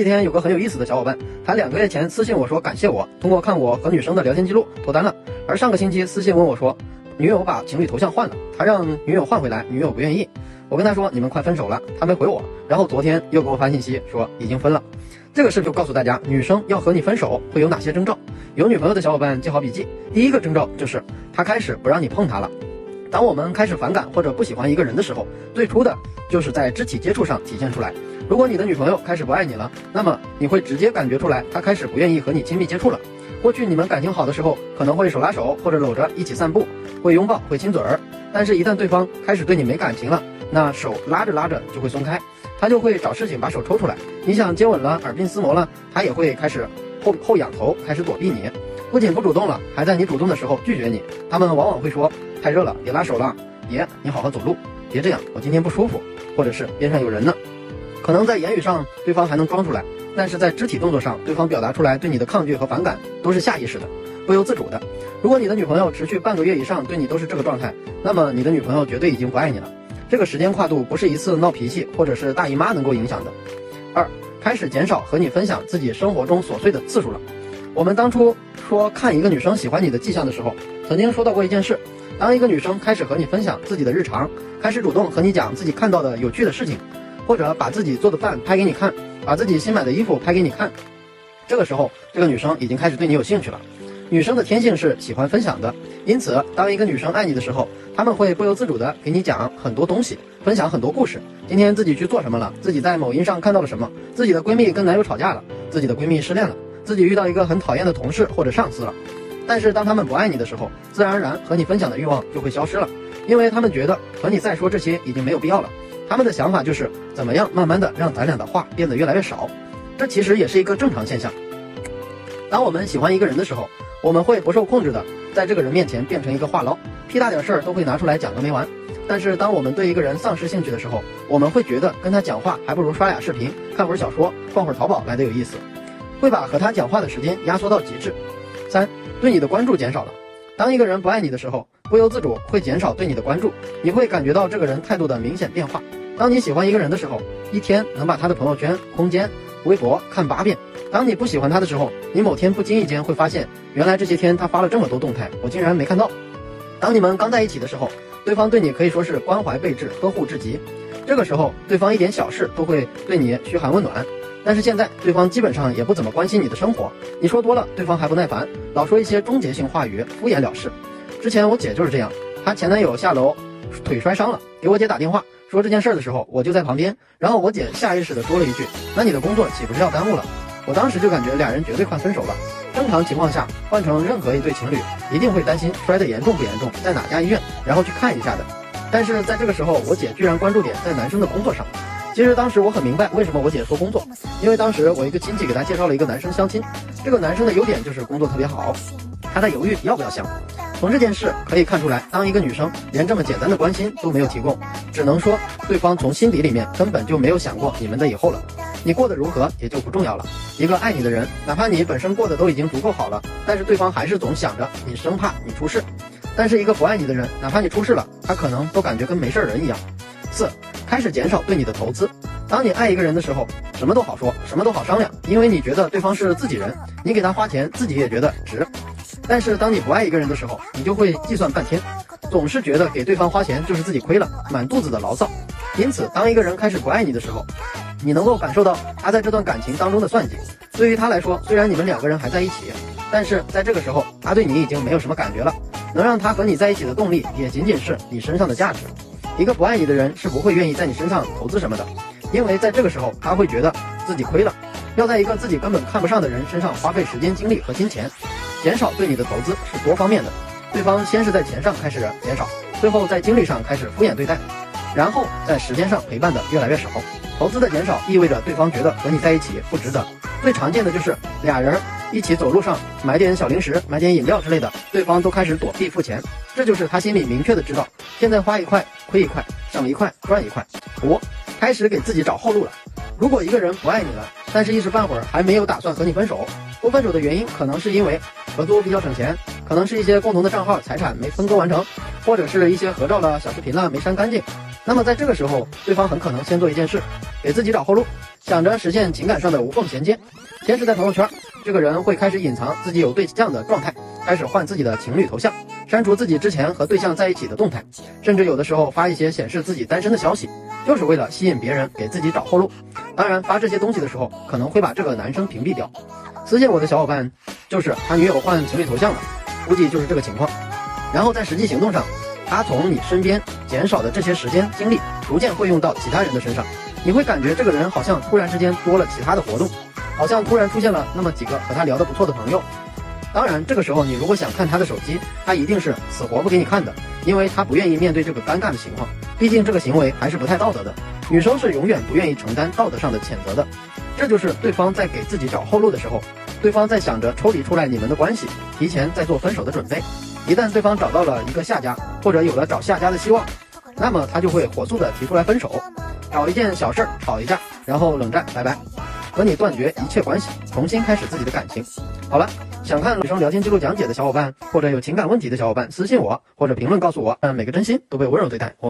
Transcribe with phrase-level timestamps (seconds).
[0.00, 5.14] 今天有个很有意思的小伙伴，他两个月前私信我说感谢我，通过看我和女生的聊天记录脱单了。
[5.46, 6.74] 而上个星期私信问我说，
[7.18, 10.26] 女友把情侣头像换了，他让女友换回来，女友不愿意。
[10.70, 12.42] 我跟他说你们快分手了，他没回我。
[12.66, 14.82] 然后昨天又给我发信息说已经分了。
[15.34, 18.16] 这个事就告诉大家，女生要和你分手会有哪些征兆？
[18.54, 19.86] 有女朋友的小伙伴记好笔记。
[20.14, 22.50] 第一个征兆就是她开始不让你碰她了。
[23.10, 25.96] 当我们开始反感或者不喜欢一个人的时候，最初的
[26.28, 27.92] 就是在肢体接触上体现出来。
[28.28, 33.00] 如果你的女朋友开始不爱你了，那么你会直接感觉出来，她开始不愿意和你亲密接触了。
[33.42, 36.64] 过去你们感情好的时候，可能会手拉手或者搂着一起散步，
[37.02, 37.98] 会拥抱，会亲嘴儿。
[38.32, 42.20] 但是，一旦对方开始对你没感情了，那手拉着拉着就会松开，
[42.60, 43.96] 他就会找事情把手抽出来。
[44.24, 46.68] 你想接吻了，耳鬓厮磨了，他也会开始
[47.02, 48.48] 后后仰头，开始躲避你。
[48.90, 51.00] 不仅不主动了，还在你主动的时候拒绝你。
[51.30, 52.10] 他们往往会说
[52.42, 53.34] ：“太热了，别拉手了。
[53.70, 54.56] ”“别，你好好走路。
[54.90, 56.00] ”“别这样，我今天不舒服。”
[56.36, 57.32] 或者是边上有人呢。
[58.02, 59.84] 可能在言语上对方还能装出来，
[60.16, 63.86] 但是在肢体动作上，对方表达出来对你的抗拒和反感都是下意识的，
[64.26, 64.82] 不由自主的。
[65.22, 67.72] 如果你的女朋友持续半个月以上对你都是这个状态，
[68.02, 69.70] 那么你的女朋友绝对已经不爱你了。
[70.08, 73.30] 这个时间跨度不是一次闹脾气或者是大姨妈能够影响的。
[73.94, 74.08] 二，
[74.40, 77.20] 开始减少和你分享自己生活中琐碎的次数了。
[77.80, 78.36] 我们当初
[78.68, 80.54] 说看一个女生喜欢你的迹象的时候，
[80.86, 81.80] 曾经说到过一件事：
[82.18, 84.28] 当一个女生开始和你分享自己的日常，
[84.60, 86.76] 开始主动和你讲自己看到的有趣的事情。
[87.26, 88.92] 或者把自己做的饭拍给你看，
[89.24, 90.70] 把自己新买的衣服拍给你看，
[91.48, 93.58] 这个时候，这个女生已经开始对你有兴趣了。
[94.10, 101.18] 女生的天性是喜欢分享的，因此，当一个女生爱你的时候，他们会不由自主的给你讲很多东西，分享很多故事。
[101.48, 102.52] 今天自己去做什么了？
[102.60, 103.90] 自己在某音上看到了什么？
[104.14, 108.94] 自己的闺蜜跟男友吵架了，自己的闺蜜失恋了，自己遇到一个很讨厌的同事或者上司了。
[109.46, 112.88] 但是当他们不爱你的时候，自然而然和你分享的欲望就会消失了，
[113.26, 115.68] 因为他们觉得和你再说这些已经没有必要了。
[116.08, 119.48] 他们的想法就是怎么样慢慢的让咱俩的话变得越来越少，
[119.98, 121.32] 这其实也是一个正常现象。
[122.50, 123.68] 当我们喜欢一个人的时候，
[124.02, 126.76] 我们会不受控制的在这个人面前变成一个话唠，
[127.08, 128.66] 屁大点事儿都会拿出来讲个没完。
[129.06, 135.56] 但是当我们对一个人丧失兴趣的时候，我们会觉得跟他讲话还不如刷俩视频、看会儿小说、逛会儿淘宝来的有意思，
[136.20, 138.12] 会把和他讲话的时间压缩到极致。
[138.68, 138.88] 三，
[139.20, 140.12] 对你的关注减少了。
[140.56, 143.50] 当一个人不爱你的时候，不由自主会减少对你的关注，
[143.82, 145.82] 你会感觉到这个人态度的明显变化。
[146.18, 147.20] 当你喜欢一个人的时候，
[147.50, 149.28] 一天能把他的朋友圈、空间、
[149.64, 150.54] 微博看八遍；
[150.92, 156.10] 当你不喜欢他的时候，你某天不经意间会发现，原来这些天他发了这么多动态，我竟然没看到。
[156.78, 157.90] 当你们刚在一起的时候，
[158.22, 160.60] 对方对你可以说是关怀备至、呵护至极，
[161.06, 164.04] 这个时候对方一点小事都会对你嘘寒问暖。
[164.44, 166.90] 但是现在，对方基本上也不怎么关心你的生活，
[167.20, 170.70] 你说多了，对方还不耐烦，老说一些终结性话语，敷衍了事。
[171.20, 172.10] 之前我姐就是这样，
[172.44, 173.36] 她前男友下楼
[173.84, 175.22] 腿摔伤了，给我姐打电话。
[175.50, 178.64] 说这件事的时候，我就在旁边，然后我姐下意识的说了一句
[178.96, 180.24] ：“那你的工作岂不是要耽误了？”
[180.64, 182.34] 我当时就感觉俩人绝对快分手了。
[182.72, 184.76] 正常情况下，换成任何一对情侣，
[185.12, 188.44] 一定会担心摔得严重不严重，在哪家医院，然后去看一下的。
[188.92, 191.66] 但是在这个时候，我姐居然关注点在男生的工作上。
[192.14, 194.06] 其实当时我很明白为什么我姐说工作，
[194.42, 196.62] 因为当时我一个亲戚给她介绍了一个男生相亲，
[197.04, 198.74] 这个男生的优点就是工作特别好，
[199.32, 200.26] 他在犹豫要不要相。
[200.78, 204.58] 从这件事可以看出来，当一个女生连这么简单的关心都没有提供，
[204.92, 205.38] 只能说
[205.68, 208.42] 对方从心底里面根本就没有想过你们的以后了。
[208.82, 210.24] 你过得如何也就不重要了。
[210.58, 215.84] 一个爱你的人，哪怕你本身过得都已经足够好了，但是对方还是总想着你，生怕你出事。
[216.34, 219.76] 但是一个不爱你的人，哪怕你出事了，他可能都感觉跟没事人一样。
[220.30, 220.48] 四，
[220.90, 222.10] 开始减少对你的投资。
[222.48, 223.46] 当你爱一个人的时候，
[223.78, 228.66] 什么都好说，什么都好商量，因为你觉得对方是自己人，你给他花钱，自己也觉得值。
[229.28, 231.80] 但是当你不爱一个人的时候，你就会计算半天，
[232.28, 235.30] 总是觉得给对方花钱就是自己亏了，满肚子的牢骚。
[235.78, 237.46] 因此，当一个人开始不爱你的时候，
[238.02, 240.36] 你能够感受到他在这段感情当中的算计。
[240.72, 242.72] 对于他来说，虽然你们两个人还在一起，
[243.12, 245.54] 但是在这个时候，他对你已经没有什么感觉了。
[245.94, 248.80] 能让他和你在一起的动力，也仅仅是你身上的价值。
[249.38, 251.86] 一个不爱你的人是不会愿意在你身上投资什么的，
[252.32, 253.72] 因为在这个时候，他会觉得
[254.06, 254.54] 自己亏了。
[254.96, 258.10] 要在一个自己根本看不上的人身上花费时间、精力和金钱。
[258.62, 260.30] 减少对你的投资是多方面的，
[260.70, 262.46] 对方先是在钱上开始减少，
[262.80, 264.36] 最后在精力上开始敷衍对待，
[264.94, 266.90] 然后在时间上陪伴的越来越少。
[267.38, 270.06] 投资的减少意味着对方觉得和你在一起不值得。
[270.42, 271.80] 最常见的就是俩人
[272.12, 276.22] 一起走路上买点小零食、买点饮料之类的，对方都开始躲避付钱，
[276.54, 277.86] 这就是他心里明确的知道，
[278.18, 280.66] 现在花一块亏一块，省一块赚一块。
[281.02, 281.20] 五，
[281.60, 282.72] 开始给自己找后路了。
[283.18, 286.46] 如果一个人不爱你了，但是一时半会儿还没有打算和你分手，
[286.80, 288.20] 不分手的原因可能是因为。
[288.56, 289.34] 合租比较省钱，
[289.66, 291.86] 可能是一些共同的账号财产没分割完成，
[292.26, 294.42] 或者是一些合照了小视频了没删干净。
[294.84, 297.00] 那么在这个时候，对方很可能先做一件事，
[297.44, 298.04] 给自己找后路。
[298.40, 300.18] 想着实现情感上的无缝衔接。
[300.66, 301.28] 先是在朋友圈，
[301.64, 303.94] 这个人会开始隐藏自己有对象的状态，
[304.24, 305.52] 开始换自己的情侣头像，
[305.86, 307.84] 删除自己之前和对象在一起的动态，
[308.22, 310.48] 甚至有的时候发一些显示自己单身的消息，
[310.86, 312.70] 就是为了吸引别人给自己找后路。
[313.14, 315.90] 当然，发这些东西的时候，可能会把这个男生屏蔽掉。
[316.46, 317.30] 私信我的小伙伴，
[317.68, 319.18] 就是他女友换情侣头像了，
[319.68, 320.48] 估计就是这个情况。
[321.12, 322.04] 然后在实际行动上，
[322.46, 326.64] 他从你身边减少的这些时间精力，逐渐会用到其他人的身上。
[327.04, 329.68] 你会感觉这个人好像突然之间多了其他的活动，
[330.16, 332.62] 好像突然出现了那么几个和他聊得不错的朋友。
[333.32, 336.92] 当然，这个时候你如果想看他的手机，他一定是死活不给你看的，
[337.24, 339.08] 因为他不愿意面对这个尴尬的情况。
[339.38, 340.92] 毕竟这个行为还是不太道德的，
[341.30, 343.66] 女生是永远不愿意承担道德上的谴责的。
[344.18, 346.20] 这就是对方在给自己找后路的时候，
[346.60, 348.46] 对方在想着抽离出来你们的关系，
[348.78, 350.02] 提前在做分手的准备。
[350.46, 353.46] 一旦对方找到了一个下家，或者有了找下家的希望，
[353.96, 355.80] 那么他就会火速的提出来分手，
[356.32, 358.76] 找一件小事儿吵一架，然后冷战，拜拜，
[359.32, 361.84] 和你断绝一切关系，重新开始自己的感情。
[362.30, 362.48] 好了，
[362.84, 368.74] 想看女生聊天记录讲解的小伙伴，或者有情感问题的小伙伴，私信我或者评论告诉我，让每个真心都被温柔对待。